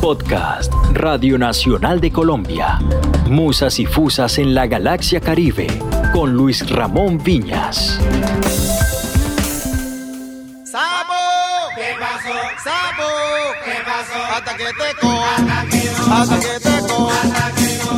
Podcast 0.00 0.72
Radio 0.94 1.36
Nacional 1.36 2.00
de 2.00 2.10
Colombia. 2.10 2.78
Musas 3.28 3.78
y 3.78 3.84
Fusas 3.84 4.38
en 4.38 4.54
la 4.54 4.66
Galaxia 4.66 5.20
Caribe 5.20 5.66
con 6.14 6.32
Luis 6.32 6.70
Ramón 6.70 7.22
Viñas. 7.22 8.00
¡Sapo! 10.64 11.12
¿Qué 11.76 11.92
pasó? 12.00 12.32
¡Sapo! 12.64 13.08
¿Qué 13.62 13.76
pasó? 13.84 14.18
Hasta 14.36 14.56
que 14.56 14.64
te. 14.64 14.88
Hasta 16.10 16.40
que 16.40 16.60
te. 16.60 16.70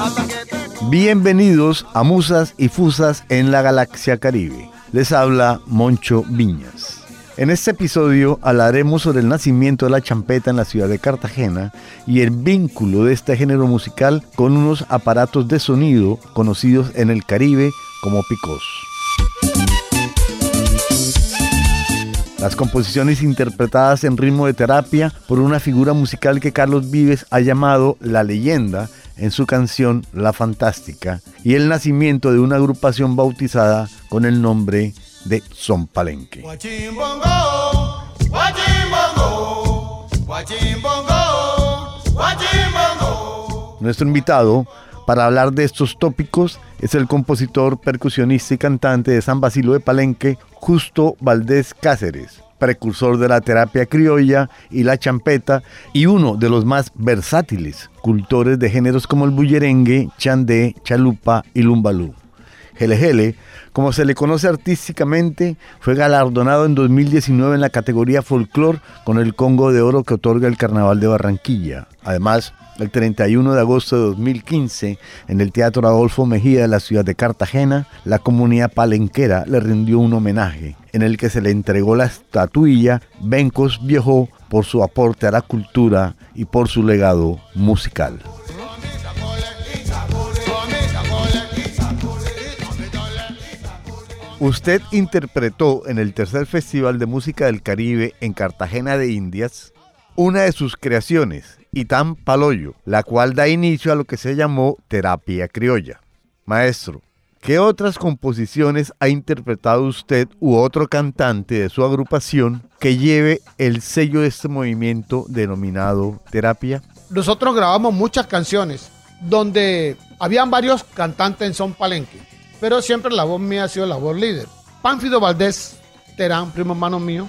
Hasta 0.00 0.26
que 0.26 0.34
te. 0.46 0.56
Bienvenidos 0.90 1.86
a 1.94 2.02
Musas 2.02 2.54
y 2.58 2.68
Fusas 2.68 3.24
en 3.28 3.52
la 3.52 3.62
Galaxia 3.62 4.18
Caribe. 4.18 4.68
Les 4.90 5.12
habla 5.12 5.60
Moncho 5.66 6.24
Viñas. 6.26 7.01
En 7.38 7.48
este 7.48 7.70
episodio 7.70 8.38
hablaremos 8.42 9.02
sobre 9.02 9.20
el 9.20 9.28
nacimiento 9.28 9.86
de 9.86 9.90
la 9.90 10.02
champeta 10.02 10.50
en 10.50 10.56
la 10.56 10.66
ciudad 10.66 10.86
de 10.86 10.98
Cartagena 10.98 11.72
y 12.06 12.20
el 12.20 12.30
vínculo 12.30 13.04
de 13.04 13.14
este 13.14 13.38
género 13.38 13.66
musical 13.66 14.22
con 14.34 14.54
unos 14.54 14.84
aparatos 14.90 15.48
de 15.48 15.58
sonido 15.58 16.18
conocidos 16.34 16.90
en 16.94 17.08
el 17.08 17.24
Caribe 17.24 17.70
como 18.02 18.22
picos. 18.28 18.62
Las 22.38 22.54
composiciones 22.54 23.22
interpretadas 23.22 24.04
en 24.04 24.18
ritmo 24.18 24.46
de 24.46 24.52
terapia 24.52 25.10
por 25.26 25.38
una 25.38 25.58
figura 25.58 25.94
musical 25.94 26.38
que 26.38 26.52
Carlos 26.52 26.90
Vives 26.90 27.24
ha 27.30 27.40
llamado 27.40 27.96
La 28.00 28.24
leyenda 28.24 28.90
en 29.16 29.30
su 29.30 29.46
canción 29.46 30.04
La 30.12 30.34
Fantástica 30.34 31.22
y 31.44 31.54
el 31.54 31.68
nacimiento 31.68 32.30
de 32.30 32.40
una 32.40 32.56
agrupación 32.56 33.16
bautizada 33.16 33.88
con 34.10 34.26
el 34.26 34.42
nombre 34.42 34.92
de 35.24 35.42
Son 35.52 35.86
Palenque. 35.86 36.40
Guachimbongo, 36.40 38.04
guachimbongo, 38.28 40.06
guachimbongo, 40.26 42.02
guachimbongo. 42.12 43.78
Nuestro 43.80 44.06
invitado 44.06 44.66
para 45.06 45.26
hablar 45.26 45.52
de 45.52 45.64
estos 45.64 45.98
tópicos 45.98 46.58
es 46.80 46.94
el 46.94 47.06
compositor, 47.06 47.80
percusionista 47.80 48.54
y 48.54 48.58
cantante 48.58 49.10
de 49.10 49.22
San 49.22 49.40
Basilio 49.40 49.72
de 49.72 49.80
Palenque, 49.80 50.38
Justo 50.54 51.16
Valdés 51.20 51.74
Cáceres, 51.74 52.42
precursor 52.58 53.18
de 53.18 53.28
la 53.28 53.40
terapia 53.40 53.86
criolla 53.86 54.48
y 54.70 54.84
la 54.84 54.98
champeta 54.98 55.62
y 55.92 56.06
uno 56.06 56.36
de 56.36 56.48
los 56.48 56.64
más 56.64 56.92
versátiles 56.94 57.90
cultores 58.00 58.58
de 58.58 58.70
géneros 58.70 59.06
como 59.06 59.24
el 59.24 59.32
bullerengue, 59.32 60.08
chandé, 60.18 60.76
chalupa 60.84 61.44
y 61.54 61.62
lumbalú. 61.62 62.14
Gele 62.88 63.36
como 63.72 63.92
se 63.92 64.04
le 64.04 64.14
conoce 64.14 64.48
artísticamente, 64.48 65.56
fue 65.80 65.94
galardonado 65.94 66.66
en 66.66 66.74
2019 66.74 67.54
en 67.54 67.62
la 67.62 67.70
categoría 67.70 68.20
folclor 68.20 68.80
con 69.04 69.18
el 69.18 69.34
Congo 69.34 69.72
de 69.72 69.80
Oro 69.80 70.04
que 70.04 70.14
otorga 70.14 70.46
el 70.46 70.58
Carnaval 70.58 71.00
de 71.00 71.06
Barranquilla. 71.06 71.88
Además, 72.04 72.52
el 72.78 72.90
31 72.90 73.54
de 73.54 73.60
agosto 73.60 73.96
de 73.96 74.02
2015, 74.08 74.98
en 75.28 75.40
el 75.40 75.52
Teatro 75.52 75.88
Adolfo 75.88 76.26
Mejía 76.26 76.62
de 76.62 76.68
la 76.68 76.80
ciudad 76.80 77.04
de 77.04 77.14
Cartagena, 77.14 77.86
la 78.04 78.18
comunidad 78.18 78.70
palenquera 78.70 79.44
le 79.46 79.60
rindió 79.60 80.00
un 80.00 80.12
homenaje 80.12 80.76
en 80.92 81.00
el 81.00 81.16
que 81.16 81.30
se 81.30 81.40
le 81.40 81.50
entregó 81.50 81.96
la 81.96 82.04
estatuilla 82.04 83.00
Bencos 83.22 83.80
Viejo 83.86 84.28
por 84.50 84.66
su 84.66 84.82
aporte 84.82 85.26
a 85.26 85.30
la 85.30 85.40
cultura 85.40 86.14
y 86.34 86.44
por 86.44 86.68
su 86.68 86.82
legado 86.82 87.40
musical. 87.54 88.18
Usted 94.42 94.82
interpretó 94.90 95.86
en 95.86 96.00
el 96.00 96.14
tercer 96.14 96.46
Festival 96.46 96.98
de 96.98 97.06
Música 97.06 97.46
del 97.46 97.62
Caribe 97.62 98.16
en 98.20 98.32
Cartagena 98.32 98.98
de 98.98 99.12
Indias 99.12 99.72
una 100.16 100.40
de 100.40 100.50
sus 100.50 100.74
creaciones, 100.74 101.60
Itán 101.70 102.16
Paloyo, 102.16 102.74
la 102.84 103.04
cual 103.04 103.34
da 103.34 103.46
inicio 103.46 103.92
a 103.92 103.94
lo 103.94 104.04
que 104.04 104.16
se 104.16 104.34
llamó 104.34 104.78
terapia 104.88 105.46
criolla. 105.46 106.00
Maestro, 106.44 107.02
¿qué 107.40 107.60
otras 107.60 107.98
composiciones 107.98 108.92
ha 108.98 109.06
interpretado 109.06 109.84
usted 109.84 110.26
u 110.40 110.56
otro 110.56 110.88
cantante 110.88 111.60
de 111.60 111.68
su 111.68 111.84
agrupación 111.84 112.64
que 112.80 112.96
lleve 112.96 113.42
el 113.58 113.80
sello 113.80 114.22
de 114.22 114.26
este 114.26 114.48
movimiento 114.48 115.24
denominado 115.28 116.20
terapia? 116.32 116.82
nosotros 117.10 117.54
grabamos 117.54 117.94
muchas 117.94 118.26
canciones 118.26 118.90
donde 119.20 119.96
habían 120.18 120.50
varios 120.50 120.82
cantantes 120.82 121.46
en 121.46 121.54
Son 121.54 121.74
Palenque, 121.74 122.31
pero 122.62 122.80
siempre 122.80 123.12
la 123.12 123.24
voz 123.24 123.40
mía 123.40 123.64
ha 123.64 123.68
sido 123.68 123.86
la 123.86 123.96
voz 123.96 124.16
líder. 124.16 124.46
Pánfido 124.82 125.18
Valdés 125.18 125.80
Terán, 126.16 126.52
primo 126.52 126.74
hermano 126.74 127.00
mío, 127.00 127.28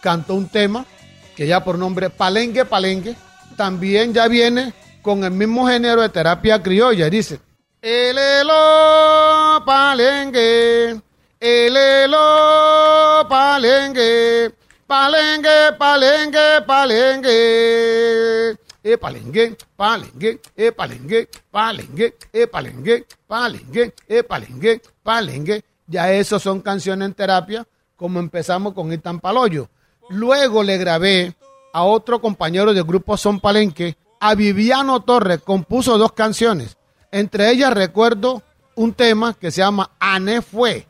cantó 0.00 0.36
un 0.36 0.48
tema 0.48 0.86
que 1.34 1.44
ya 1.44 1.64
por 1.64 1.76
nombre 1.76 2.08
Palenque 2.08 2.64
Palenque, 2.64 3.16
también 3.56 4.14
ya 4.14 4.28
viene 4.28 4.72
con 5.02 5.24
el 5.24 5.32
mismo 5.32 5.66
género 5.66 6.02
de 6.02 6.08
terapia 6.08 6.62
criolla. 6.62 7.08
y 7.08 7.10
Dice, 7.10 7.40
el 7.82 8.16
elo 8.16 9.60
palenque, 9.66 11.00
el 11.40 11.76
elo 11.76 13.26
palenque, 13.28 14.54
palenque, 14.86 15.74
palenque, 15.76 16.62
palenque. 16.64 18.56
E 18.82 18.96
palenque, 18.96 19.56
palenque, 19.76 20.40
e 20.56 20.72
palenque, 20.72 21.28
palenque, 21.50 22.16
e 22.32 22.46
palenque, 22.46 23.06
palenque, 23.26 23.94
e 24.08 24.22
palenque, 24.22 24.80
palenque. 25.02 25.64
Ya 25.86 26.12
esos 26.12 26.42
son 26.42 26.60
canciones 26.60 27.06
en 27.06 27.14
terapia, 27.14 27.66
como 27.96 28.20
empezamos 28.20 28.72
con 28.72 28.92
Itan 28.92 29.20
Paloyo. 29.20 29.68
Luego 30.08 30.62
le 30.62 30.78
grabé 30.78 31.34
a 31.72 31.82
otro 31.82 32.20
compañero 32.20 32.72
del 32.72 32.84
grupo 32.84 33.16
Son 33.16 33.40
Palenque, 33.40 33.96
a 34.18 34.34
Viviano 34.34 35.00
Torres, 35.02 35.40
compuso 35.40 35.98
dos 35.98 36.12
canciones. 36.12 36.76
Entre 37.12 37.50
ellas 37.50 37.72
recuerdo 37.72 38.42
un 38.76 38.94
tema 38.94 39.34
que 39.34 39.50
se 39.50 39.58
llama 39.58 39.90
Ané 39.98 40.42
Fue, 40.42 40.86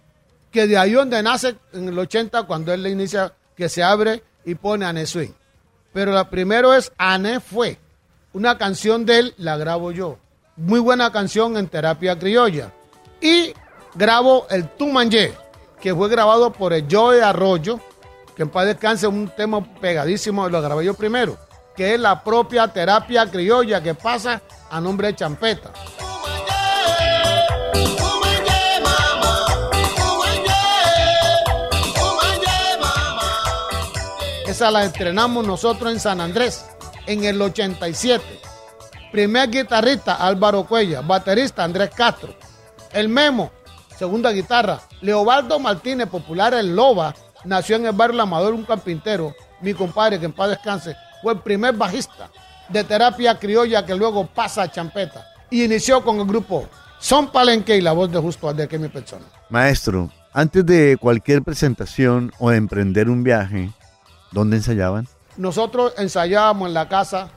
que 0.50 0.66
de 0.66 0.78
ahí 0.78 0.92
donde 0.92 1.22
nace 1.22 1.56
en 1.72 1.88
el 1.88 1.98
80 1.98 2.44
cuando 2.44 2.72
él 2.72 2.82
le 2.82 2.90
inicia, 2.90 3.32
que 3.56 3.68
se 3.68 3.82
abre 3.82 4.22
y 4.44 4.54
pone 4.54 4.86
Ané 4.86 5.06
Swing. 5.06 5.32
Pero 5.92 6.12
la 6.12 6.30
primero 6.30 6.72
es 6.74 6.92
Ané 6.98 7.40
Fue, 7.40 7.78
una 8.32 8.58
canción 8.58 9.04
de 9.04 9.18
él 9.18 9.34
la 9.38 9.56
grabo 9.56 9.90
yo. 9.92 10.18
Muy 10.56 10.80
buena 10.80 11.10
canción 11.10 11.56
en 11.56 11.68
terapia 11.68 12.18
criolla. 12.18 12.72
Y 13.20 13.52
grabo 13.94 14.46
el 14.50 14.68
Tumanje, 14.68 15.32
que 15.80 15.94
fue 15.94 16.08
grabado 16.08 16.52
por 16.52 16.72
el 16.72 16.86
Joe 16.90 17.22
Arroyo, 17.22 17.80
que 18.36 18.42
en 18.42 18.50
paz 18.50 18.66
descanse 18.66 19.06
un 19.06 19.28
tema 19.28 19.64
pegadísimo, 19.80 20.48
lo 20.48 20.62
grabé 20.62 20.84
yo 20.84 20.94
primero, 20.94 21.36
que 21.74 21.94
es 21.94 22.00
la 22.00 22.22
propia 22.22 22.68
terapia 22.68 23.26
criolla 23.26 23.82
que 23.82 23.94
pasa 23.94 24.40
a 24.70 24.80
nombre 24.80 25.08
de 25.08 25.16
champeta. 25.16 25.72
La 34.69 34.84
estrenamos 34.84 35.47
nosotros 35.47 35.91
en 35.91 35.98
San 35.98 36.21
Andrés 36.21 36.66
en 37.06 37.25
el 37.25 37.41
87. 37.41 38.22
Primer 39.10 39.48
guitarrista 39.48 40.16
Álvaro 40.16 40.65
Cuella, 40.65 41.00
baterista 41.00 41.65
Andrés 41.65 41.91
Castro. 41.97 42.34
El 42.93 43.09
Memo, 43.09 43.50
segunda 43.97 44.31
guitarra. 44.31 44.82
Leobaldo 45.00 45.59
Martínez, 45.59 46.09
popular 46.09 46.53
el 46.53 46.76
Loba, 46.76 47.15
nació 47.44 47.76
en 47.76 47.87
el 47.87 47.93
barrio 47.93 48.19
La 48.19 48.25
Amador, 48.25 48.53
un 48.53 48.65
carpintero. 48.65 49.34
Mi 49.62 49.72
compadre, 49.72 50.21
que 50.21 50.26
en 50.26 50.32
paz 50.32 50.50
descanse, 50.50 50.94
fue 51.22 51.32
el 51.32 51.38
primer 51.38 51.75
bajista 51.75 52.28
de 52.69 52.84
terapia 52.84 53.38
criolla 53.38 53.87
que 53.87 53.94
luego 53.94 54.27
pasa 54.27 54.62
a 54.62 54.71
champeta. 54.71 55.27
Y 55.48 55.65
inició 55.65 56.04
con 56.04 56.21
el 56.21 56.27
grupo 56.27 56.69
Son 56.98 57.32
Palenque 57.32 57.78
y 57.78 57.81
la 57.81 57.92
voz 57.92 58.12
de 58.12 58.19
Justo 58.19 58.47
Alde, 58.47 58.69
que 58.69 58.78
mi 58.78 58.88
persona. 58.88 59.25
Maestro, 59.48 60.10
antes 60.34 60.66
de 60.66 60.98
cualquier 61.00 61.42
presentación 61.42 62.31
o 62.38 62.50
de 62.50 62.59
emprender 62.59 63.09
un 63.09 63.25
viaje, 63.25 63.71
¿dónde 64.30 64.56
ensayaban? 64.56 65.06
Nosotros 65.36 65.94
ensayábamos 65.96 66.68
en 66.68 66.74
la 66.74 66.88
casa 66.88 67.28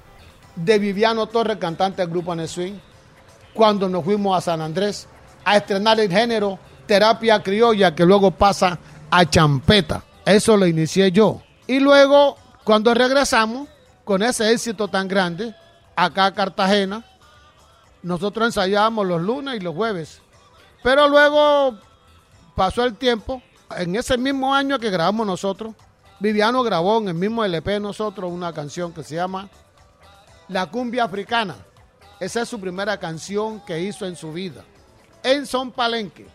de 0.56 0.80
Viviano 0.80 1.28
Torres, 1.28 1.58
cantante 1.58 2.02
del 2.02 2.12
grupo 2.12 2.32
Aneswing, 2.32 2.80
cuando 3.54 3.90
nos 3.90 4.04
fuimos 4.04 4.38
a 4.38 4.42
San 4.42 4.62
Andrés 4.62 5.08
a 5.46 5.58
estrenar 5.58 6.00
el 6.00 6.10
género 6.10 6.60
terapia 6.86 7.42
criolla 7.42 7.96
que 7.96 8.06
luego 8.06 8.32
pasa 8.32 8.80
a 9.10 9.30
champeta. 9.30 10.04
Eso 10.26 10.58
lo 10.58 10.66
inicié 10.66 11.12
yo. 11.12 11.42
Y 11.68 11.80
luego, 11.80 12.38
cuando 12.64 12.94
regresamos, 12.94 13.68
con 14.04 14.22
ese 14.22 14.52
éxito 14.52 14.88
tan 14.88 15.08
grande, 15.08 15.56
acá 15.96 16.26
a 16.26 16.34
Cartagena, 16.34 17.06
nosotros 18.02 18.48
ensayábamos 18.48 19.08
los 19.08 19.22
lunes 19.22 19.56
y 19.56 19.60
los 19.60 19.76
jueves. 19.76 20.22
Pero 20.84 21.08
luego 21.08 21.78
pasó 22.56 22.84
el 22.84 22.96
tiempo, 22.96 23.42
en 23.78 23.96
ese 23.96 24.18
mismo 24.18 24.54
año 24.54 24.78
que 24.78 24.90
grabamos 24.90 25.26
nosotros, 25.26 25.74
Viviano 26.24 26.64
grabó 26.64 27.00
en 27.00 27.10
el 27.10 27.16
mismo 27.16 27.44
LP 27.44 27.82
nosotros 27.82 28.32
una 28.32 28.54
canción 28.54 28.94
que 28.94 29.04
se 29.04 29.16
llama 29.16 29.50
La 30.48 30.68
cumbia 30.68 31.04
africana. 31.04 31.58
Esa 32.18 32.44
es 32.44 32.48
su 32.48 32.62
primera 32.62 32.98
canción 32.98 33.60
que 33.66 33.82
hizo 33.82 34.06
en 34.06 34.16
su 34.16 34.32
vida. 34.32 34.64
En 35.22 35.46
Son 35.46 35.70
Palenque. 35.70 36.26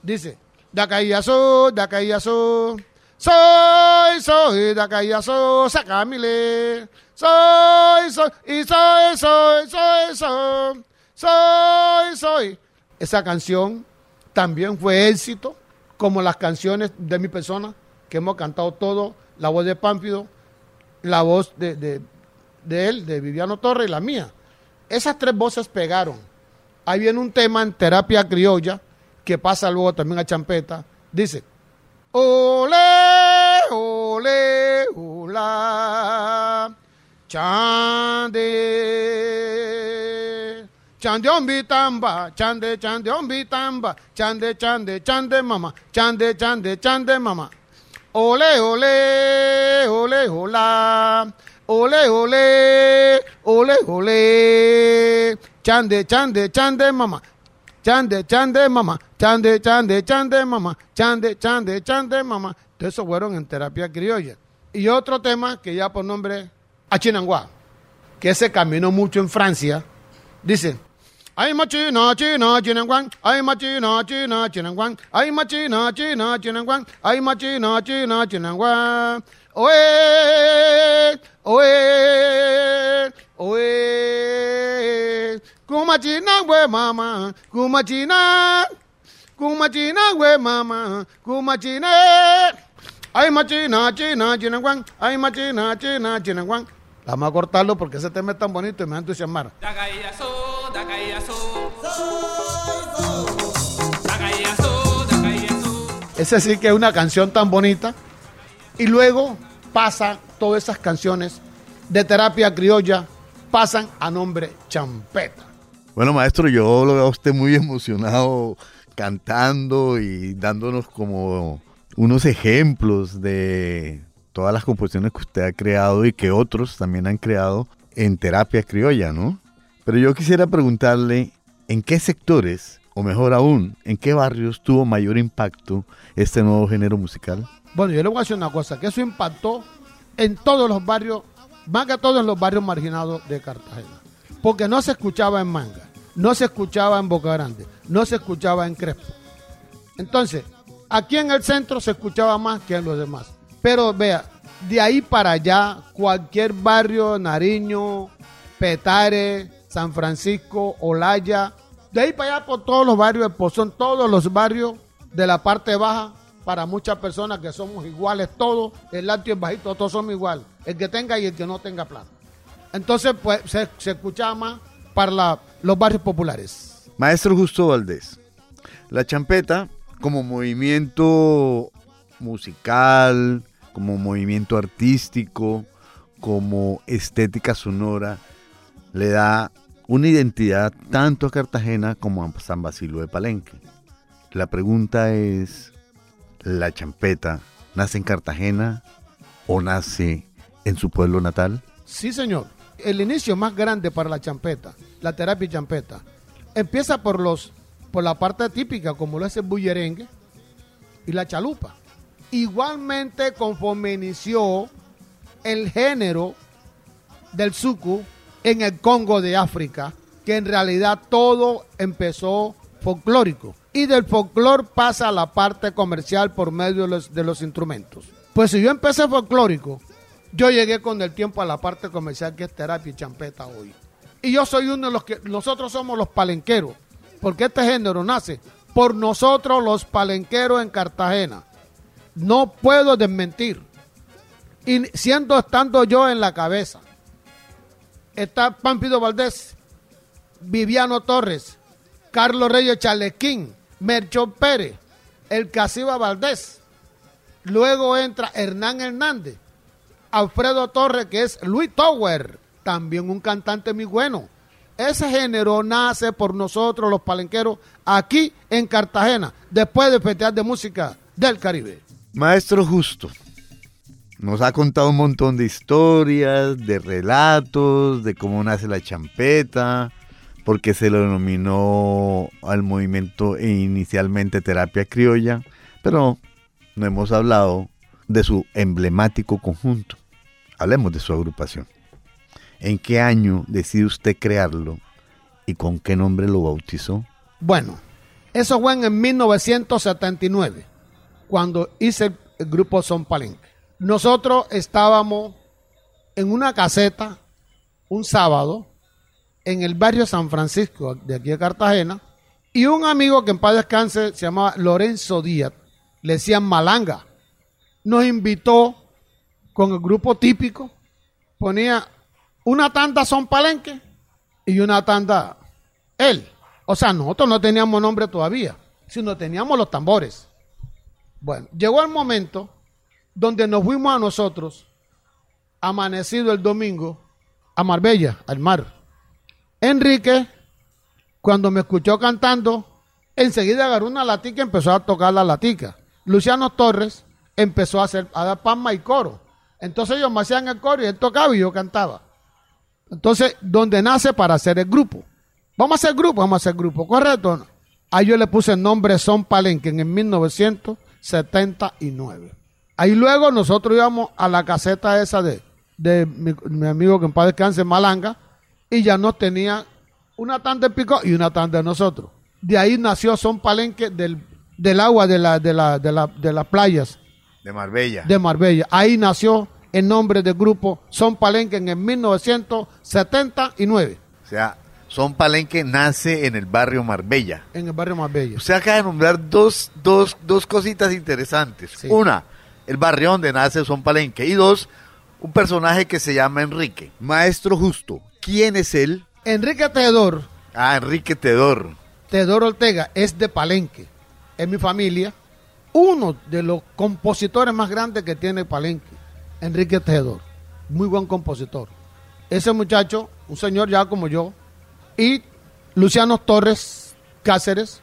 Dice, 0.00 0.38
Dacayazo, 0.70 1.72
Dacayazo, 1.72 2.76
Soy, 3.18 4.20
soy, 4.20 4.74
da 4.74 4.88
calle, 4.88 5.20
soy. 5.20 5.70
Soy, 7.14 8.10
soy, 8.12 8.30
y 8.46 8.62
soy, 8.62 9.16
soy, 9.16 9.68
soy, 9.68 10.16
soy, 10.16 10.84
soy, 11.16 12.16
soy. 12.16 12.58
Esa 12.96 13.24
canción 13.24 13.84
también 14.32 14.78
fue 14.78 15.08
éxito, 15.08 15.56
como 15.96 16.22
las 16.22 16.36
canciones 16.36 16.92
de 16.96 17.18
mi 17.18 17.26
persona, 17.26 17.74
que 18.08 18.18
hemos 18.18 18.36
cantado 18.36 18.72
todo, 18.72 19.16
la 19.38 19.48
voz 19.48 19.64
de 19.64 19.76
Pánfido, 19.76 20.26
la 21.02 21.22
voz 21.22 21.52
de, 21.56 21.74
de, 21.74 22.88
él, 22.88 23.06
de 23.06 23.20
Viviano 23.20 23.58
Torres 23.58 23.88
y 23.88 23.90
la 23.90 24.00
mía. 24.00 24.30
Esas 24.88 25.18
tres 25.18 25.34
voces 25.34 25.68
pegaron. 25.68 26.18
Ahí 26.84 27.00
viene 27.00 27.18
un 27.18 27.32
tema 27.32 27.62
en 27.62 27.72
terapia 27.72 28.28
criolla 28.28 28.80
que 29.24 29.38
pasa 29.38 29.70
luego 29.70 29.92
también 29.92 30.18
a 30.18 30.24
champeta. 30.24 30.84
Dice, 31.10 31.42
ole, 32.12 32.76
ole, 33.70 34.86
hola, 34.94 36.74
chande, 37.28 38.38
chande 40.98 41.28
ombitamba, 41.28 42.32
chande, 42.34 42.78
chande 42.78 43.10
ombitamba, 43.10 43.96
chande, 44.14 44.56
chande, 44.56 45.02
chande 45.02 45.42
mama, 45.42 45.74
chande, 45.92 46.36
chande, 46.36 46.78
chande 46.78 47.18
mama. 47.18 47.50
Ole, 48.14 48.60
ole, 48.60 49.88
ole, 49.88 50.28
hola. 50.28 51.34
Ole, 51.66 52.08
ole, 52.10 53.20
ole, 53.44 53.76
ole. 53.86 55.38
Chande, 55.62 56.04
chande, 56.04 56.50
chande, 56.50 56.92
mamá. 56.92 57.22
Chande, 57.82 58.24
chande, 58.24 58.68
mamá. 58.68 58.98
Chande, 59.18 59.60
chande, 59.60 60.02
chande, 60.04 60.44
mamá. 60.44 60.76
Chande, 60.94 61.38
chande, 61.38 61.80
chande, 61.82 62.22
mamá. 62.22 62.54
Todos 62.76 62.92
esos 62.92 63.06
fueron 63.06 63.34
en 63.34 63.46
terapia 63.46 63.90
criolla. 63.90 64.36
Y 64.74 64.88
otro 64.88 65.22
tema 65.22 65.62
que 65.62 65.74
ya 65.74 65.90
por 65.90 66.04
nombre 66.04 66.50
Achinanguá, 66.90 67.48
que 68.20 68.34
se 68.34 68.52
caminó 68.52 68.90
mucho 68.90 69.20
en 69.20 69.30
Francia, 69.30 69.82
dice. 70.42 70.76
Ay 71.34 71.54
machina, 71.54 72.14
china, 72.14 72.60
chinanguán. 72.60 73.10
Ay 73.22 73.40
machina, 73.40 74.04
china, 74.04 74.48
chinanguán. 74.50 74.98
Ay 75.10 75.30
machina, 75.30 75.90
china, 75.94 76.38
chinanguán. 76.38 76.86
Ay 77.02 77.20
machina, 77.22 77.80
china, 77.82 78.26
chinanguán. 78.26 79.24
Oe, 79.54 81.18
oe, 81.44 83.12
oe. 83.38 85.40
Kumachina 85.66 86.42
we 86.46 86.66
mama, 86.68 87.32
kumachina. 87.50 88.66
Kumachina 89.38 90.14
we 90.18 90.36
mama, 90.36 91.06
kumachina. 91.24 91.88
Ay 93.14 93.30
machina, 93.30 93.90
china, 93.96 94.36
chinanguán. 94.36 94.84
Ay 95.00 95.16
machina, 95.16 95.74
china, 95.78 96.20
chinanguán. 96.20 96.66
Vamos 97.06 97.28
a 97.28 97.32
cortarlo 97.32 97.74
porque 97.76 97.96
ese 97.96 98.10
tema 98.10 98.32
es 98.32 98.38
tan 98.38 98.52
bonito 98.52 98.82
y 98.84 98.86
me 98.86 98.90
va 98.92 98.96
a 98.96 99.00
entusiasmar. 99.00 99.50
Ese 106.16 106.40
sí 106.40 106.56
que 106.56 106.68
es 106.68 106.72
una 106.72 106.92
canción 106.92 107.32
tan 107.32 107.50
bonita. 107.50 107.94
Y 108.78 108.86
luego 108.86 109.36
pasa 109.72 110.18
todas 110.38 110.62
esas 110.62 110.78
canciones 110.78 111.40
de 111.88 112.04
terapia 112.04 112.54
criolla, 112.54 113.06
pasan 113.50 113.88
a 113.98 114.10
nombre 114.10 114.50
champeta. 114.68 115.42
Bueno, 115.94 116.12
maestro, 116.12 116.48
yo 116.48 116.84
lo 116.84 116.94
veo 116.94 117.06
a 117.06 117.08
usted 117.08 117.34
muy 117.34 117.54
emocionado 117.56 118.56
cantando 118.94 119.98
y 119.98 120.34
dándonos 120.34 120.88
como 120.88 121.60
unos 121.96 122.24
ejemplos 122.24 123.20
de 123.20 124.02
todas 124.32 124.54
las 124.54 124.64
composiciones 124.64 125.12
que 125.12 125.18
usted 125.18 125.42
ha 125.42 125.52
creado 125.52 126.04
y 126.04 126.12
que 126.12 126.30
otros 126.30 126.76
también 126.76 127.06
han 127.06 127.18
creado 127.18 127.66
en 127.94 128.16
terapia 128.16 128.62
criolla, 128.62 129.12
¿no? 129.12 129.41
Pero 129.84 129.98
yo 129.98 130.14
quisiera 130.14 130.46
preguntarle 130.46 131.32
en 131.68 131.82
qué 131.82 131.98
sectores, 131.98 132.80
o 132.94 133.02
mejor 133.02 133.34
aún, 133.34 133.76
en 133.84 133.96
qué 133.96 134.14
barrios 134.14 134.62
tuvo 134.62 134.84
mayor 134.84 135.18
impacto 135.18 135.84
este 136.14 136.42
nuevo 136.42 136.68
género 136.68 136.96
musical. 136.96 137.48
Bueno, 137.74 137.92
yo 137.92 138.02
le 138.02 138.08
voy 138.08 138.18
a 138.18 138.20
decir 138.20 138.36
una 138.36 138.52
cosa, 138.52 138.78
que 138.78 138.88
eso 138.88 139.00
impactó 139.00 139.64
en 140.16 140.36
todos 140.36 140.68
los 140.68 140.84
barrios, 140.84 141.22
más 141.66 141.86
que 141.86 141.98
todo 141.98 142.20
en 142.20 142.26
los 142.26 142.38
barrios 142.38 142.62
marginados 142.62 143.26
de 143.28 143.40
Cartagena. 143.40 144.00
Porque 144.42 144.68
no 144.68 144.82
se 144.82 144.92
escuchaba 144.92 145.40
en 145.40 145.48
Manga, 145.48 145.88
no 146.14 146.34
se 146.34 146.44
escuchaba 146.44 146.98
en 146.98 147.08
Boca 147.08 147.32
Grande, 147.32 147.66
no 147.88 148.04
se 148.04 148.16
escuchaba 148.16 148.66
en 148.66 148.74
Crespo. 148.74 149.12
Entonces, 149.98 150.44
aquí 150.88 151.16
en 151.16 151.30
el 151.30 151.42
centro 151.42 151.80
se 151.80 151.92
escuchaba 151.92 152.38
más 152.38 152.60
que 152.62 152.76
en 152.76 152.84
los 152.84 152.98
demás. 152.98 153.32
Pero 153.62 153.94
vea, 153.94 154.24
de 154.68 154.80
ahí 154.80 155.00
para 155.00 155.32
allá, 155.32 155.78
cualquier 155.92 156.52
barrio, 156.52 157.18
Nariño, 157.18 158.08
Petare, 158.58 159.61
San 159.72 159.94
Francisco, 159.94 160.76
Olaya, 160.80 161.54
de 161.92 162.02
ahí 162.02 162.12
para 162.12 162.36
allá 162.36 162.46
por 162.46 162.62
todos 162.62 162.84
los 162.84 162.94
barrios, 162.94 163.32
son 163.54 163.70
todos 163.70 164.10
los 164.10 164.30
barrios 164.30 164.74
de 165.14 165.26
la 165.26 165.42
parte 165.42 165.76
baja, 165.76 166.12
para 166.44 166.66
muchas 166.66 166.98
personas 166.98 167.38
que 167.38 167.52
somos 167.52 167.86
iguales 167.86 168.28
todos, 168.36 168.72
el 168.90 169.08
alto 169.08 169.30
y 169.30 169.32
el 169.32 169.38
bajito, 169.38 169.74
todos 169.74 169.92
somos 169.92 170.12
iguales, 170.12 170.44
el 170.66 170.76
que 170.76 170.88
tenga 170.88 171.18
y 171.18 171.24
el 171.24 171.34
que 171.34 171.46
no 171.46 171.58
tenga 171.58 171.86
plata. 171.86 172.10
Entonces, 172.74 173.14
pues 173.22 173.40
se, 173.46 173.66
se 173.78 173.92
escuchaba 173.92 174.34
más 174.34 174.60
para 174.92 175.38
los 175.62 175.78
barrios 175.78 176.02
populares. 176.02 176.90
Maestro 176.98 177.34
Justo 177.34 177.68
Valdés, 177.68 178.20
la 178.90 179.06
champeta 179.06 179.70
como 180.02 180.22
movimiento 180.22 181.70
musical, 182.18 183.42
como 183.72 183.96
movimiento 183.96 184.58
artístico, 184.58 185.64
como 186.20 186.82
estética 186.86 187.54
sonora, 187.54 188.18
le 188.92 189.08
da 189.08 189.50
una 189.88 190.08
identidad 190.08 190.72
tanto 190.90 191.26
a 191.26 191.30
Cartagena 191.30 191.94
como 191.94 192.24
a 192.24 192.32
San 192.40 192.62
Basilio 192.62 193.00
de 193.00 193.08
Palenque. 193.08 193.52
La 194.32 194.46
pregunta 194.46 195.12
es, 195.12 195.72
¿la 196.40 196.72
champeta 196.72 197.40
nace 197.74 197.98
en 197.98 198.04
Cartagena 198.04 198.82
o 199.46 199.60
nace 199.60 200.26
en 200.64 200.76
su 200.76 200.90
pueblo 200.90 201.20
natal? 201.20 201.62
Sí, 201.84 202.12
señor. 202.12 202.46
El 202.78 203.00
inicio 203.00 203.36
más 203.36 203.54
grande 203.54 203.90
para 203.90 204.08
la 204.08 204.20
champeta, 204.20 204.74
la 205.00 205.14
terapia 205.14 205.48
champeta, 205.48 206.00
empieza 206.54 207.02
por 207.02 207.20
los 207.20 207.52
por 207.92 208.02
la 208.02 208.18
parte 208.18 208.48
típica, 208.48 208.94
como 208.94 209.18
lo 209.18 209.26
es 209.26 209.36
el 209.36 209.42
bullerengue 209.42 210.08
y 211.06 211.12
la 211.12 211.26
chalupa. 211.26 211.74
Igualmente, 212.30 213.34
conforme 213.34 213.92
inició 213.92 214.68
el 215.44 215.70
género 215.70 216.34
del 217.32 217.52
suku 217.52 218.02
en 218.44 218.62
el 218.62 218.78
Congo 218.80 219.20
de 219.20 219.36
África, 219.36 219.92
que 220.24 220.36
en 220.36 220.44
realidad 220.44 221.00
todo 221.08 221.66
empezó 221.78 222.54
folclórico. 222.80 223.54
Y 223.72 223.86
del 223.86 224.04
folclor 224.04 224.66
pasa 224.66 225.08
a 225.08 225.12
la 225.12 225.32
parte 225.32 225.72
comercial 225.72 226.32
por 226.32 226.50
medio 226.50 226.82
de 226.82 226.88
los, 226.88 227.14
de 227.14 227.24
los 227.24 227.42
instrumentos. 227.42 228.04
Pues 228.34 228.50
si 228.50 228.60
yo 228.60 228.70
empecé 228.70 229.08
folclórico, 229.08 229.80
yo 230.32 230.50
llegué 230.50 230.80
con 230.80 231.00
el 231.02 231.12
tiempo 231.12 231.42
a 231.42 231.46
la 231.46 231.58
parte 231.58 231.90
comercial 231.90 232.34
que 232.34 232.44
es 232.44 232.54
terapia 232.54 232.90
y 232.90 232.96
champeta 232.96 233.46
hoy. 233.46 233.74
Y 234.20 234.32
yo 234.32 234.46
soy 234.46 234.68
uno 234.68 234.86
de 234.86 234.92
los 234.92 235.04
que, 235.04 235.20
nosotros 235.24 235.72
somos 235.72 235.98
los 235.98 236.08
palenqueros, 236.08 236.72
porque 237.20 237.44
este 237.44 237.64
género 237.64 238.04
nace 238.04 238.40
por 238.72 238.94
nosotros 238.94 239.62
los 239.62 239.84
palenqueros 239.84 240.62
en 240.62 240.70
Cartagena. 240.70 241.44
No 242.14 242.52
puedo 242.52 242.96
desmentir. 242.96 243.60
Y 244.64 244.84
siendo 244.94 245.38
estando 245.38 245.84
yo 245.84 246.08
en 246.08 246.20
la 246.20 246.32
cabeza, 246.32 246.80
está 248.16 248.56
Pampido 248.56 249.00
Valdés, 249.00 249.56
Viviano 250.40 251.00
Torres, 251.00 251.58
Carlos 252.10 252.50
Reyes 252.50 252.78
Chalequín, 252.78 253.54
Merchón 253.80 254.32
Pérez, 254.32 254.76
el 255.28 255.50
Casiba 255.50 255.96
Valdés. 255.98 256.60
Luego 257.44 257.96
entra 257.96 258.30
Hernán 258.34 258.80
Hernández, 258.80 259.36
Alfredo 260.10 260.68
Torres, 260.68 261.06
que 261.06 261.22
es 261.22 261.38
Luis 261.42 261.74
Tower, 261.74 262.38
también 262.62 263.10
un 263.10 263.20
cantante 263.20 263.72
muy 263.72 263.84
bueno. 263.84 264.28
Ese 264.76 265.08
género 265.08 265.62
nace 265.62 266.12
por 266.12 266.34
nosotros 266.34 266.90
los 266.90 267.02
palenqueros 267.02 267.58
aquí 267.84 268.32
en 268.48 268.66
Cartagena, 268.66 269.32
después 269.50 269.90
del 269.90 270.02
Festival 270.02 270.34
de 270.34 270.42
Música 270.42 270.96
del 271.16 271.38
Caribe. 271.38 271.80
Maestro 272.14 272.64
Justo, 272.64 273.08
nos 274.22 274.40
ha 274.40 274.52
contado 274.52 274.90
un 274.90 274.96
montón 274.96 275.36
de 275.36 275.44
historias, 275.44 276.56
de 276.56 276.78
relatos, 276.78 278.04
de 278.04 278.14
cómo 278.14 278.42
nace 278.44 278.68
la 278.68 278.80
champeta, 278.80 279.90
porque 280.44 280.74
se 280.74 280.90
lo 280.90 281.00
denominó 281.00 282.30
al 282.40 282.62
movimiento 282.62 283.36
inicialmente 283.36 284.40
terapia 284.40 284.84
criolla, 284.84 285.42
pero 285.82 286.18
no 286.76 286.86
hemos 286.86 287.10
hablado 287.10 287.68
de 288.06 288.22
su 288.22 288.46
emblemático 288.54 289.38
conjunto. 289.38 289.96
Hablemos 290.56 290.92
de 290.92 291.00
su 291.00 291.12
agrupación. 291.12 291.66
¿En 292.60 292.78
qué 292.78 293.00
año 293.00 293.44
decide 293.48 293.86
usted 293.86 294.16
crearlo 294.16 294.78
y 295.46 295.56
con 295.56 295.80
qué 295.80 295.96
nombre 295.96 296.28
lo 296.28 296.42
bautizó? 296.42 297.04
Bueno, 297.40 297.76
eso 298.32 298.60
fue 298.60 298.74
en 298.74 299.00
1979, 299.00 300.64
cuando 301.26 301.70
hice 301.80 302.12
el 302.38 302.46
grupo 302.46 302.82
Son 302.82 303.04
Palenque. 303.04 303.51
Nosotros 303.82 304.46
estábamos 304.50 305.34
en 306.14 306.30
una 306.30 306.54
caseta 306.54 307.18
un 307.88 308.04
sábado 308.04 308.64
en 309.44 309.62
el 309.62 309.74
barrio 309.74 310.06
San 310.06 310.30
Francisco 310.30 310.94
de 310.94 311.16
aquí 311.16 311.30
de 311.30 311.38
Cartagena 311.38 312.00
y 312.52 312.66
un 312.66 312.84
amigo 312.84 313.24
que 313.24 313.32
en 313.32 313.40
paz 313.40 313.56
descanse 313.56 314.14
se 314.14 314.24
llamaba 314.26 314.54
Lorenzo 314.56 315.20
Díaz, 315.20 315.52
le 316.00 316.12
decían 316.12 316.44
Malanga, 316.44 317.04
nos 317.82 318.04
invitó 318.04 318.76
con 319.52 319.72
el 319.72 319.80
grupo 319.80 320.16
típico, 320.16 320.70
ponía 321.36 321.84
una 322.44 322.72
tanda 322.72 323.04
Son 323.04 323.26
Palenque 323.26 323.80
y 324.46 324.60
una 324.60 324.84
tanda 324.84 325.38
él. 325.98 326.24
O 326.66 326.76
sea, 326.76 326.92
nosotros 326.92 327.28
no 327.28 327.40
teníamos 327.40 327.82
nombre 327.82 328.06
todavía, 328.06 328.56
sino 328.86 329.16
teníamos 329.16 329.58
los 329.58 329.68
tambores. 329.68 330.28
Bueno, 331.20 331.48
llegó 331.50 331.82
el 331.82 331.88
momento 331.88 332.48
donde 333.14 333.46
nos 333.46 333.62
fuimos 333.64 333.94
a 333.94 333.98
nosotros, 333.98 334.66
amanecido 335.60 336.32
el 336.32 336.42
domingo, 336.42 337.00
a 337.54 337.62
Marbella, 337.64 338.18
al 338.26 338.38
mar. 338.38 338.74
Enrique, 339.60 340.26
cuando 341.20 341.50
me 341.50 341.60
escuchó 341.60 341.98
cantando, 341.98 342.64
enseguida 343.14 343.66
agarró 343.66 343.86
una 343.86 344.04
latica 344.04 344.40
y 344.40 344.42
empezó 344.42 344.72
a 344.72 344.80
tocar 344.80 345.14
la 345.14 345.24
latica. 345.24 345.76
Luciano 346.04 346.50
Torres 346.50 347.04
empezó 347.36 347.80
a 347.80 347.84
hacer 347.84 348.08
a 348.12 348.24
dar 348.24 348.42
palma 348.42 348.74
y 348.74 348.80
coro. 348.80 349.20
Entonces 349.60 349.98
ellos 349.98 350.10
me 350.10 350.22
hacían 350.22 350.48
el 350.48 350.58
coro 350.60 350.82
y 350.82 350.86
él 350.86 350.98
tocaba 350.98 351.36
y 351.36 351.38
yo 351.38 351.52
cantaba. 351.52 352.02
Entonces, 352.90 353.36
donde 353.40 353.80
nace 353.82 354.12
para 354.12 354.34
hacer 354.34 354.58
el 354.58 354.66
grupo. 354.66 355.04
Vamos 355.56 355.72
a 355.72 355.76
hacer 355.86 355.96
grupo, 355.96 356.20
vamos 356.20 356.34
a 356.34 356.42
hacer 356.42 356.54
grupo, 356.54 356.86
¿correcto? 356.86 357.46
Ahí 357.90 358.06
yo 358.06 358.16
le 358.16 358.26
puse 358.26 358.52
el 358.52 358.62
nombre 358.62 358.98
Son 358.98 359.24
Palenque 359.24 359.68
en 359.68 359.78
el 359.80 359.86
1979. 359.86 362.41
Ahí 362.76 362.94
luego 362.94 363.30
nosotros 363.30 363.74
íbamos 363.76 364.10
a 364.16 364.28
la 364.28 364.44
caseta 364.44 365.00
esa 365.02 365.22
de, 365.22 365.40
de 365.76 366.06
mi, 366.06 366.34
mi 366.48 366.66
amigo 366.66 366.98
que 366.98 367.06
en 367.06 367.12
paz 367.12 367.26
descanse, 367.26 367.62
Malanga, 367.64 368.16
y 368.70 368.82
ya 368.82 368.96
nos 368.98 369.18
tenía 369.18 369.64
una 370.16 370.38
tanda 370.42 370.68
de 370.68 370.74
pico 370.74 371.00
y 371.04 371.12
una 371.12 371.30
tanda 371.30 371.58
de 371.58 371.64
nosotros. 371.64 372.10
De 372.40 372.56
ahí 372.58 372.78
nació 372.78 373.16
Son 373.16 373.38
Palenque 373.40 373.90
del, 373.90 374.18
del 374.56 374.80
agua 374.80 375.06
de, 375.06 375.18
la, 375.18 375.38
de, 375.38 375.52
la, 375.52 375.78
de, 375.78 375.92
la, 375.92 376.06
de 376.06 376.32
las 376.32 376.46
playas 376.46 376.98
De 377.44 377.52
Marbella. 377.52 378.04
de 378.06 378.18
Marbella. 378.18 378.66
Ahí 378.70 378.96
nació 378.96 379.48
el 379.72 379.86
nombre 379.88 380.22
del 380.22 380.34
grupo 380.34 380.80
Son 380.90 381.16
Palenque 381.16 381.56
en 381.56 381.68
el 381.68 381.76
1979, 381.76 383.98
O 384.24 384.28
sea, 384.28 384.56
Son 384.88 385.14
Palenque 385.14 385.64
nace 385.64 386.26
en 386.26 386.36
el 386.36 386.44
barrio 386.46 386.82
Marbella. 386.84 387.44
en 387.54 387.66
el 387.66 387.72
barrio 387.72 387.96
Marbella. 387.96 388.36
Usted 388.36 388.54
acaba 388.54 388.76
de 388.78 388.82
nombrar 388.82 389.30
dos, 389.30 389.70
dos, 389.82 390.16
dos 390.26 390.46
cositas 390.46 390.92
interesantes. 390.92 391.70
Sí. 391.76 391.88
Una, 391.90 392.24
el 392.66 392.76
barrio 392.76 393.12
donde 393.12 393.32
nace 393.32 393.64
Son 393.64 393.82
Palenque. 393.82 394.26
Y 394.26 394.34
dos, 394.34 394.68
un 395.20 395.32
personaje 395.32 395.86
que 395.86 396.00
se 396.00 396.14
llama 396.14 396.42
Enrique. 396.42 396.90
Maestro 397.00 397.56
Justo. 397.56 398.00
¿Quién 398.20 398.56
es 398.56 398.74
él? 398.74 399.04
Enrique 399.24 399.68
Teodor, 399.68 400.22
Ah, 400.54 400.76
Enrique 400.76 401.16
Tedor. 401.16 401.74
Teodoro 402.10 402.48
Ortega, 402.48 402.90
es 402.94 403.16
de 403.18 403.28
Palenque. 403.28 403.86
Es 404.36 404.46
mi 404.48 404.58
familia. 404.58 405.14
Uno 405.72 406.16
de 406.30 406.42
los 406.42 406.62
compositores 406.76 407.54
más 407.54 407.70
grandes 407.70 408.02
que 408.02 408.14
tiene 408.16 408.44
Palenque, 408.44 408.90
Enrique 409.40 409.80
Teodor. 409.80 410.20
Muy 410.68 410.88
buen 410.88 411.06
compositor. 411.06 411.68
Ese 412.28 412.52
muchacho, 412.52 413.08
un 413.28 413.36
señor 413.36 413.70
ya 413.70 413.86
como 413.86 414.08
yo, 414.08 414.32
y 414.96 415.22
Luciano 415.74 416.18
Torres 416.18 416.94
Cáceres, 417.22 417.80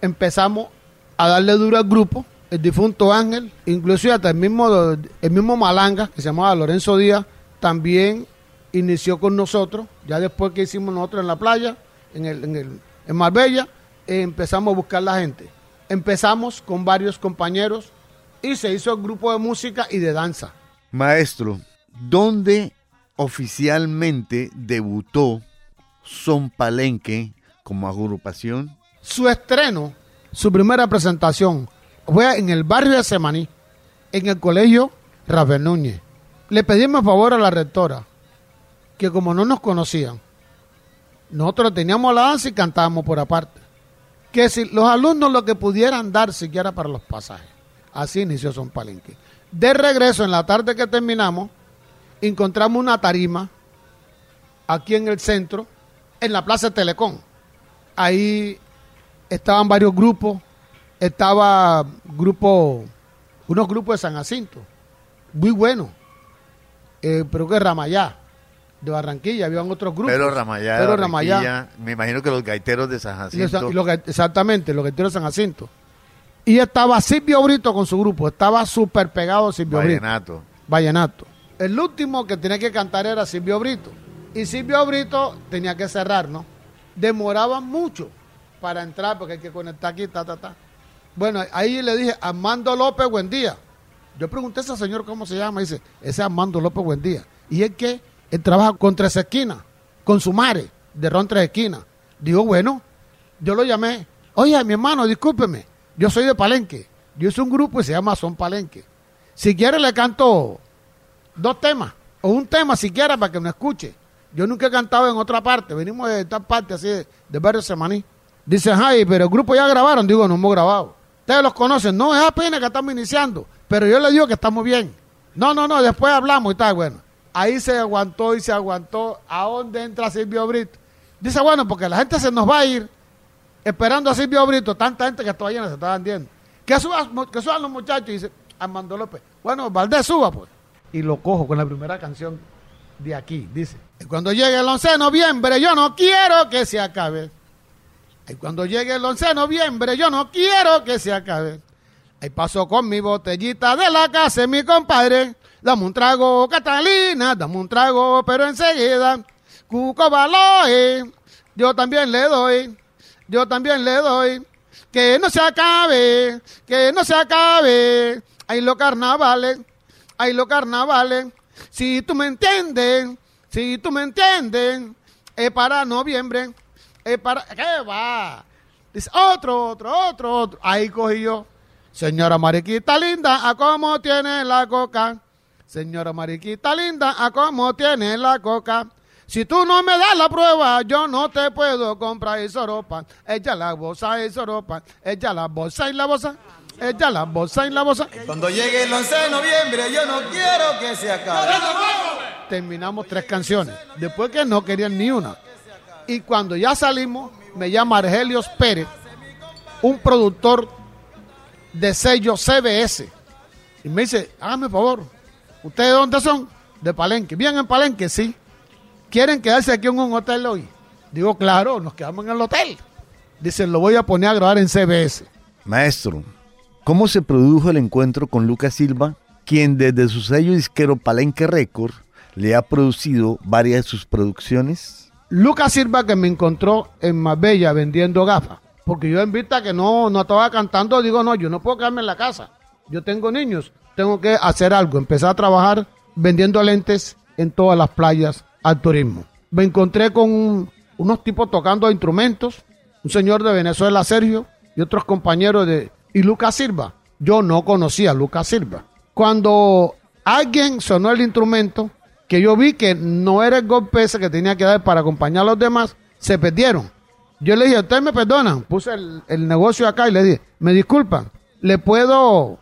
empezamos 0.00 0.68
a 1.16 1.28
darle 1.28 1.52
duro 1.54 1.76
al 1.78 1.84
grupo. 1.88 2.24
El 2.56 2.62
difunto 2.62 3.12
Ángel, 3.12 3.52
inclusive 3.66 4.14
hasta 4.14 4.30
el 4.30 4.36
mismo, 4.36 4.66
el 4.66 5.30
mismo 5.30 5.58
Malanga, 5.58 6.06
que 6.06 6.22
se 6.22 6.30
llamaba 6.30 6.54
Lorenzo 6.54 6.96
Díaz, 6.96 7.26
también 7.60 8.26
inició 8.72 9.20
con 9.20 9.36
nosotros. 9.36 9.86
Ya 10.08 10.18
después 10.20 10.54
que 10.54 10.62
hicimos 10.62 10.94
nosotros 10.94 11.20
en 11.20 11.26
la 11.26 11.36
playa, 11.36 11.76
en, 12.14 12.24
el, 12.24 12.44
en, 12.44 12.56
el, 12.56 12.80
en 13.06 13.14
Marbella, 13.16 13.68
eh, 14.06 14.22
empezamos 14.22 14.72
a 14.72 14.74
buscar 14.74 15.02
la 15.02 15.20
gente. 15.20 15.50
Empezamos 15.90 16.62
con 16.62 16.82
varios 16.82 17.18
compañeros 17.18 17.92
y 18.40 18.56
se 18.56 18.72
hizo 18.72 18.90
el 18.90 19.02
grupo 19.02 19.30
de 19.30 19.38
música 19.38 19.86
y 19.90 19.98
de 19.98 20.14
danza. 20.14 20.54
Maestro, 20.92 21.60
¿dónde 22.08 22.72
oficialmente 23.16 24.48
debutó 24.54 25.42
Son 26.02 26.48
Palenque 26.48 27.34
como 27.62 27.86
agrupación? 27.86 28.74
Su 29.02 29.28
estreno, 29.28 29.92
su 30.32 30.50
primera 30.50 30.86
presentación, 30.86 31.68
fue 32.06 32.38
en 32.38 32.50
el 32.50 32.64
barrio 32.64 32.92
de 32.92 33.04
Semaní, 33.04 33.48
en 34.12 34.26
el 34.26 34.38
colegio 34.40 34.90
Rafael 35.26 35.62
Núñez. 35.62 36.00
Le 36.48 36.64
pedimos 36.64 37.04
favor 37.04 37.34
a 37.34 37.38
la 37.38 37.50
rectora 37.50 38.04
que 38.96 39.10
como 39.10 39.34
no 39.34 39.44
nos 39.44 39.60
conocían, 39.60 40.20
nosotros 41.30 41.74
teníamos 41.74 42.14
la 42.14 42.22
danza 42.22 42.48
y 42.48 42.52
cantábamos 42.52 43.04
por 43.04 43.18
aparte. 43.18 43.60
Que 44.32 44.48
si 44.48 44.64
los 44.66 44.88
alumnos 44.88 45.32
lo 45.32 45.44
que 45.44 45.54
pudieran 45.54 46.12
dar 46.12 46.32
siquiera 46.32 46.72
para 46.72 46.88
los 46.88 47.02
pasajes. 47.02 47.48
Así 47.92 48.20
inició 48.20 48.52
Son 48.52 48.70
Palenque. 48.70 49.16
De 49.50 49.72
regreso, 49.72 50.24
en 50.24 50.30
la 50.30 50.44
tarde 50.44 50.76
que 50.76 50.86
terminamos, 50.86 51.50
encontramos 52.20 52.78
una 52.78 53.00
tarima 53.00 53.48
aquí 54.66 54.94
en 54.94 55.08
el 55.08 55.18
centro, 55.18 55.66
en 56.20 56.32
la 56.32 56.44
Plaza 56.44 56.70
Telecom. 56.70 57.18
Ahí 57.94 58.58
estaban 59.30 59.68
varios 59.68 59.94
grupos. 59.94 60.40
Estaba 60.98 61.84
grupo, 62.04 62.84
unos 63.48 63.68
grupos 63.68 63.94
de 63.94 63.98
San 63.98 64.14
Jacinto, 64.14 64.60
muy 65.32 65.50
buenos. 65.50 65.88
Eh, 67.02 67.24
pero 67.30 67.46
que 67.46 67.58
Ramayá, 67.58 68.16
de 68.80 68.90
Barranquilla, 68.90 69.46
habían 69.46 69.70
otros 69.70 69.94
grupos. 69.94 70.12
Pedro 70.12 70.30
Ramayá. 70.30 70.74
de 70.74 70.80
Pedro 70.80 70.96
Ramayá. 70.96 71.68
Me 71.78 71.92
imagino 71.92 72.22
que 72.22 72.30
los 72.30 72.42
gaiteros 72.42 72.88
de 72.88 72.98
San 72.98 73.16
Jacinto. 73.16 73.70
los 73.72 73.88
exactamente, 74.06 74.72
los 74.72 74.84
gaiteros 74.84 75.12
de 75.12 75.18
San 75.18 75.24
Jacinto. 75.24 75.68
Y 76.44 76.58
estaba 76.58 77.00
Silvio 77.00 77.42
Brito 77.42 77.74
con 77.74 77.86
su 77.86 77.98
grupo, 77.98 78.28
estaba 78.28 78.64
súper 78.64 79.12
pegado 79.12 79.52
Silvio 79.52 79.78
Brito. 79.78 80.00
Vallenato. 80.00 80.42
Vallenato. 80.68 81.26
El 81.58 81.78
último 81.78 82.26
que 82.26 82.36
tenía 82.36 82.58
que 82.58 82.70
cantar 82.70 83.06
era 83.06 83.26
Silvio 83.26 83.58
Brito. 83.58 83.90
Y 84.34 84.46
Silvio 84.46 84.84
Brito 84.86 85.36
tenía 85.50 85.76
que 85.76 85.88
cerrar, 85.88 86.28
¿no? 86.28 86.44
Demoraba 86.94 87.60
mucho 87.60 88.08
para 88.60 88.82
entrar 88.82 89.18
porque 89.18 89.34
hay 89.34 89.38
que 89.38 89.50
conectar 89.50 89.92
aquí, 89.92 90.06
ta, 90.08 90.24
ta, 90.24 90.36
ta. 90.36 90.54
Bueno, 91.16 91.42
ahí 91.50 91.80
le 91.80 91.96
dije, 91.96 92.14
Armando 92.20 92.76
López, 92.76 93.08
buen 93.08 93.30
día. 93.30 93.56
Yo 94.18 94.28
pregunté 94.28 94.60
a 94.60 94.62
ese 94.62 94.76
señor 94.76 95.04
cómo 95.06 95.24
se 95.24 95.36
llama. 95.36 95.60
Dice, 95.60 95.76
ese 96.00 96.10
es 96.10 96.20
Armando 96.20 96.60
López, 96.60 96.84
buen 96.84 97.00
día. 97.00 97.24
Y 97.48 97.62
es 97.62 97.74
que 97.74 98.02
él 98.30 98.42
trabaja 98.42 98.74
con 98.74 98.94
Tres 98.94 99.16
Esquinas, 99.16 99.58
con 100.04 100.20
su 100.20 100.32
madre, 100.32 100.70
de 100.92 101.08
Ron 101.08 101.26
Tres 101.26 101.44
Esquinas. 101.44 101.80
Digo, 102.18 102.44
bueno, 102.44 102.82
yo 103.40 103.54
lo 103.54 103.64
llamé. 103.64 104.06
Oye, 104.34 104.62
mi 104.64 104.74
hermano, 104.74 105.06
discúlpeme. 105.06 105.64
Yo 105.96 106.10
soy 106.10 106.26
de 106.26 106.34
Palenque. 106.34 106.86
Yo 107.16 107.30
hice 107.30 107.40
un 107.40 107.48
grupo 107.48 107.80
y 107.80 107.84
se 107.84 107.92
llama 107.92 108.14
Son 108.14 108.36
Palenque. 108.36 108.84
Si 109.34 109.56
quiere 109.56 109.78
le 109.78 109.94
canto 109.94 110.60
dos 111.34 111.60
temas, 111.60 111.92
o 112.20 112.28
un 112.28 112.46
tema 112.46 112.76
siquiera 112.76 113.16
para 113.16 113.32
que 113.32 113.40
me 113.40 113.48
escuche. 113.48 113.94
Yo 114.34 114.46
nunca 114.46 114.66
he 114.66 114.70
cantado 114.70 115.10
en 115.10 115.16
otra 115.16 115.42
parte, 115.42 115.72
venimos 115.72 116.10
de 116.10 116.20
esta 116.20 116.40
parte 116.40 116.74
así, 116.74 116.88
de, 116.88 117.06
de 117.26 117.38
Barrio 117.38 117.62
Semaní. 117.62 118.04
Dice, 118.44 118.70
ay, 118.70 119.06
pero 119.06 119.24
el 119.24 119.30
grupo 119.30 119.54
ya 119.54 119.66
grabaron, 119.66 120.06
digo, 120.06 120.28
no 120.28 120.34
hemos 120.34 120.52
grabado. 120.52 120.95
Ustedes 121.26 121.42
los 121.42 121.54
conocen, 121.54 121.96
no, 121.96 122.14
es 122.14 122.22
apenas 122.22 122.60
que 122.60 122.66
estamos 122.66 122.92
iniciando, 122.92 123.48
pero 123.66 123.84
yo 123.84 123.98
le 123.98 124.12
digo 124.12 124.28
que 124.28 124.34
estamos 124.34 124.62
bien. 124.62 124.94
No, 125.34 125.52
no, 125.54 125.66
no, 125.66 125.82
después 125.82 126.12
hablamos 126.12 126.54
y 126.54 126.56
tal, 126.56 126.74
bueno. 126.76 126.98
Ahí 127.32 127.58
se 127.58 127.76
aguantó 127.76 128.36
y 128.36 128.40
se 128.40 128.52
aguantó. 128.52 129.18
¿A 129.28 129.42
dónde 129.42 129.82
entra 129.82 130.08
Silvio 130.08 130.46
Brito? 130.46 130.78
Dice, 131.18 131.40
bueno, 131.40 131.66
porque 131.66 131.88
la 131.88 131.96
gente 131.96 132.20
se 132.20 132.30
nos 132.30 132.48
va 132.48 132.60
a 132.60 132.64
ir 132.64 132.88
esperando 133.64 134.08
a 134.08 134.14
Silvio 134.14 134.46
Brito, 134.46 134.76
tanta 134.76 135.06
gente 135.06 135.24
que 135.24 135.34
todavía 135.34 135.62
no 135.62 135.66
se 135.66 135.74
está 135.74 135.94
vendiendo. 135.94 136.30
Que 136.64 136.78
suban, 136.78 137.26
que 137.26 137.42
suban 137.42 137.60
los 137.60 137.72
muchachos, 137.72 138.08
y 138.08 138.12
dice 138.12 138.30
Armando 138.60 138.96
López. 138.96 139.20
Bueno, 139.42 139.68
Valdés 139.68 140.06
suba, 140.06 140.30
pues. 140.30 140.48
Y 140.92 141.02
lo 141.02 141.16
cojo 141.16 141.44
con 141.48 141.58
la 141.58 141.66
primera 141.66 141.98
canción 141.98 142.38
de 143.00 143.16
aquí, 143.16 143.48
dice. 143.52 143.76
Cuando 144.06 144.30
llegue 144.30 144.60
el 144.60 144.68
11 144.68 144.90
de 144.90 144.98
noviembre, 144.98 145.60
yo 145.60 145.74
no 145.74 145.96
quiero 145.96 146.48
que 146.48 146.64
se 146.64 146.78
acabe. 146.78 147.32
Y 148.28 148.34
cuando 148.34 148.66
llegue 148.66 148.94
el 148.94 149.04
11 149.04 149.26
de 149.26 149.34
noviembre, 149.34 149.96
yo 149.96 150.10
no 150.10 150.30
quiero 150.30 150.82
que 150.84 150.98
se 150.98 151.12
acabe. 151.12 151.60
Ahí 152.20 152.30
paso 152.30 152.66
con 152.66 152.88
mi 152.88 152.98
botellita 153.00 153.76
de 153.76 153.90
la 153.90 154.10
casa, 154.10 154.46
mi 154.46 154.64
compadre. 154.64 155.34
Dame 155.60 155.84
un 155.84 155.92
trago, 155.92 156.48
Catalina, 156.48 157.34
dame 157.34 157.56
un 157.56 157.68
trago, 157.68 158.24
pero 158.24 158.46
enseguida. 158.46 159.24
Cuco 159.68 160.10
Baloe, 160.10 161.12
yo 161.54 161.74
también 161.74 162.10
le 162.10 162.22
doy, 162.22 162.76
yo 163.28 163.46
también 163.46 163.84
le 163.84 163.96
doy. 163.96 164.46
Que 164.90 165.18
no 165.20 165.28
se 165.28 165.40
acabe, 165.40 166.40
que 166.66 166.92
no 166.92 167.04
se 167.04 167.14
acabe. 167.14 168.22
Ahí 168.46 168.60
los 168.60 168.76
carnavales, 168.76 169.58
ahí 170.16 170.32
los 170.32 170.46
carnavales. 170.46 171.26
Si 171.70 172.02
tú 172.02 172.14
me 172.14 172.26
entiendes, 172.26 173.10
si 173.50 173.78
tú 173.78 173.90
me 173.90 174.02
entiendes, 174.02 174.82
es 175.34 175.50
para 175.50 175.84
noviembre, 175.84 176.50
es 177.06 177.18
para... 177.18 177.44
¿Qué 177.44 177.82
va? 177.88 178.44
Dice, 178.92 179.08
otro, 179.14 179.68
otro, 179.68 180.08
otro, 180.08 180.36
otro. 180.38 180.58
Ahí 180.62 180.88
cogí 180.88 181.22
yo. 181.22 181.46
Señora 181.92 182.36
Mariquita 182.36 182.98
linda, 182.98 183.48
¿a 183.48 183.54
cómo 183.54 183.98
tiene 184.00 184.44
la 184.44 184.66
coca? 184.66 185.16
Señora 185.64 186.12
Mariquita 186.12 186.74
linda, 186.74 187.14
¿a 187.16 187.30
cómo 187.30 187.74
tiene 187.74 188.18
la 188.18 188.38
coca? 188.38 188.86
Si 189.26 189.44
tú 189.44 189.64
no 189.64 189.82
me 189.82 189.92
das 189.92 190.16
la 190.16 190.28
prueba, 190.28 190.82
yo 190.82 191.06
no 191.08 191.30
te 191.30 191.50
puedo 191.52 191.98
comprar 191.98 192.40
esa 192.40 192.66
ropa. 192.66 193.04
Echa 193.26 193.54
la 193.54 193.72
bolsa, 193.72 194.22
esa 194.22 194.44
ropa. 194.44 194.82
Echa 195.02 195.32
la 195.32 195.46
bolsa 195.46 195.88
y 195.88 195.92
la 195.92 196.06
bolsa. 196.06 196.36
Echa 196.80 197.10
la 197.10 197.24
bolsa 197.24 197.66
y 197.66 197.70
la 197.70 197.82
bolsa. 197.82 198.08
Cuando 198.26 198.50
llegue 198.50 198.82
el 198.82 198.92
11 198.92 199.14
de 199.14 199.30
noviembre, 199.30 199.92
yo 199.92 200.06
no 200.06 200.20
quiero 200.30 200.78
que 200.80 200.94
se 200.94 201.10
acabe. 201.10 201.52
Terminamos 202.48 203.06
tres 203.06 203.24
canciones. 203.24 203.74
Después 203.96 204.30
que 204.30 204.44
no 204.44 204.64
querían 204.64 204.96
ni 204.98 205.10
una. 205.10 205.36
Y 206.06 206.20
cuando 206.20 206.56
ya 206.56 206.74
salimos, 206.74 207.32
me 207.54 207.70
llama 207.70 207.98
Argelios 207.98 208.48
Pérez, 208.58 208.86
un 209.82 209.98
productor 209.98 210.68
de 211.72 211.94
sello 211.94 212.36
CBS. 212.36 213.08
Y 213.82 213.88
me 213.88 214.02
dice, 214.02 214.30
hágame 214.40 214.68
favor, 214.68 215.04
¿ustedes 215.62 215.92
dónde 215.92 216.20
son? 216.20 216.48
De 216.80 216.92
Palenque. 216.92 217.36
¿Bien 217.36 217.56
en 217.56 217.66
Palenque? 217.66 218.08
Sí. 218.08 218.34
¿Quieren 219.10 219.40
quedarse 219.40 219.72
aquí 219.72 219.86
en 219.86 219.98
un 219.98 220.12
hotel 220.12 220.46
hoy? 220.46 220.68
Digo, 221.12 221.36
claro, 221.36 221.80
nos 221.80 221.94
quedamos 221.94 222.24
en 222.24 222.32
el 222.32 222.40
hotel. 222.40 222.76
Dice, 223.40 223.66
lo 223.66 223.80
voy 223.80 223.96
a 223.96 224.02
poner 224.02 224.30
a 224.30 224.34
grabar 224.34 224.58
en 224.58 224.68
CBS. 224.68 225.24
Maestro, 225.64 226.22
¿cómo 226.84 227.08
se 227.08 227.22
produjo 227.22 227.70
el 227.70 227.76
encuentro 227.76 228.26
con 228.26 228.46
Lucas 228.46 228.74
Silva, 228.74 229.16
quien 229.44 229.76
desde 229.78 230.08
su 230.08 230.20
sello 230.20 230.52
disquero 230.52 230.96
Palenque 230.96 231.46
Record 231.46 231.92
le 232.34 232.54
ha 232.54 232.62
producido 232.62 233.38
varias 233.44 233.84
de 233.84 233.90
sus 233.90 234.06
producciones? 234.06 235.05
Lucas 235.28 235.72
Silva 235.72 236.04
que 236.06 236.16
me 236.16 236.28
encontró 236.28 236.88
en 237.00 237.20
Marbella 237.20 237.72
vendiendo 237.72 238.24
gafas. 238.24 238.58
Porque 238.84 239.10
yo 239.10 239.20
en 239.20 239.32
vista 239.32 239.62
que 239.62 239.72
no, 239.72 240.08
no 240.10 240.20
estaba 240.20 240.48
cantando, 240.50 241.02
digo, 241.02 241.22
no, 241.24 241.34
yo 241.34 241.50
no 241.50 241.60
puedo 241.60 241.78
quedarme 241.78 242.00
en 242.02 242.06
la 242.06 242.16
casa. 242.16 242.50
Yo 242.88 243.02
tengo 243.02 243.32
niños, 243.32 243.72
tengo 243.96 244.20
que 244.20 244.36
hacer 244.40 244.72
algo. 244.72 244.98
Empecé 244.98 245.26
a 245.26 245.34
trabajar 245.34 245.86
vendiendo 246.14 246.62
lentes 246.62 247.16
en 247.36 247.50
todas 247.50 247.76
las 247.76 247.90
playas 247.90 248.44
al 248.62 248.80
turismo. 248.80 249.24
Me 249.50 249.64
encontré 249.64 250.12
con 250.12 250.30
un- 250.32 250.70
unos 250.98 251.24
tipos 251.24 251.50
tocando 251.50 251.90
instrumentos, 251.90 252.62
un 253.02 253.10
señor 253.10 253.42
de 253.42 253.52
Venezuela, 253.52 254.04
Sergio, 254.04 254.46
y 254.76 254.80
otros 254.80 255.04
compañeros 255.04 255.66
de... 255.66 255.90
Y 256.14 256.22
Lucas 256.22 256.54
Silva. 256.54 256.94
Yo 257.18 257.42
no 257.42 257.64
conocía 257.64 258.12
a 258.12 258.14
Lucas 258.14 258.46
Silva. 258.46 258.84
Cuando 259.14 259.94
alguien 260.24 260.80
sonó 260.80 261.10
el 261.10 261.20
instrumento, 261.22 261.90
que 262.28 262.40
yo 262.40 262.56
vi 262.56 262.72
que 262.74 262.94
no 262.94 263.42
era 263.42 263.58
el 263.58 263.66
golpe 263.66 264.02
ese 264.02 264.18
que 264.18 264.30
tenía 264.30 264.56
que 264.56 264.64
dar 264.64 264.82
para 264.82 265.00
acompañar 265.00 265.42
a 265.42 265.46
los 265.46 265.58
demás, 265.58 265.96
se 266.18 266.38
perdieron. 266.38 266.90
Yo 267.40 267.54
le 267.54 267.66
dije, 267.66 267.80
¿ustedes 267.80 268.02
me 268.02 268.12
perdonan? 268.12 268.62
Puse 268.62 268.92
el, 268.94 269.48
negocio 269.48 269.86
acá 269.86 270.08
y 270.08 270.12
le 270.12 270.22
dije, 270.22 270.40
me 270.58 270.72
disculpan, 270.72 271.30
¿le 271.60 271.78
puedo 271.78 272.58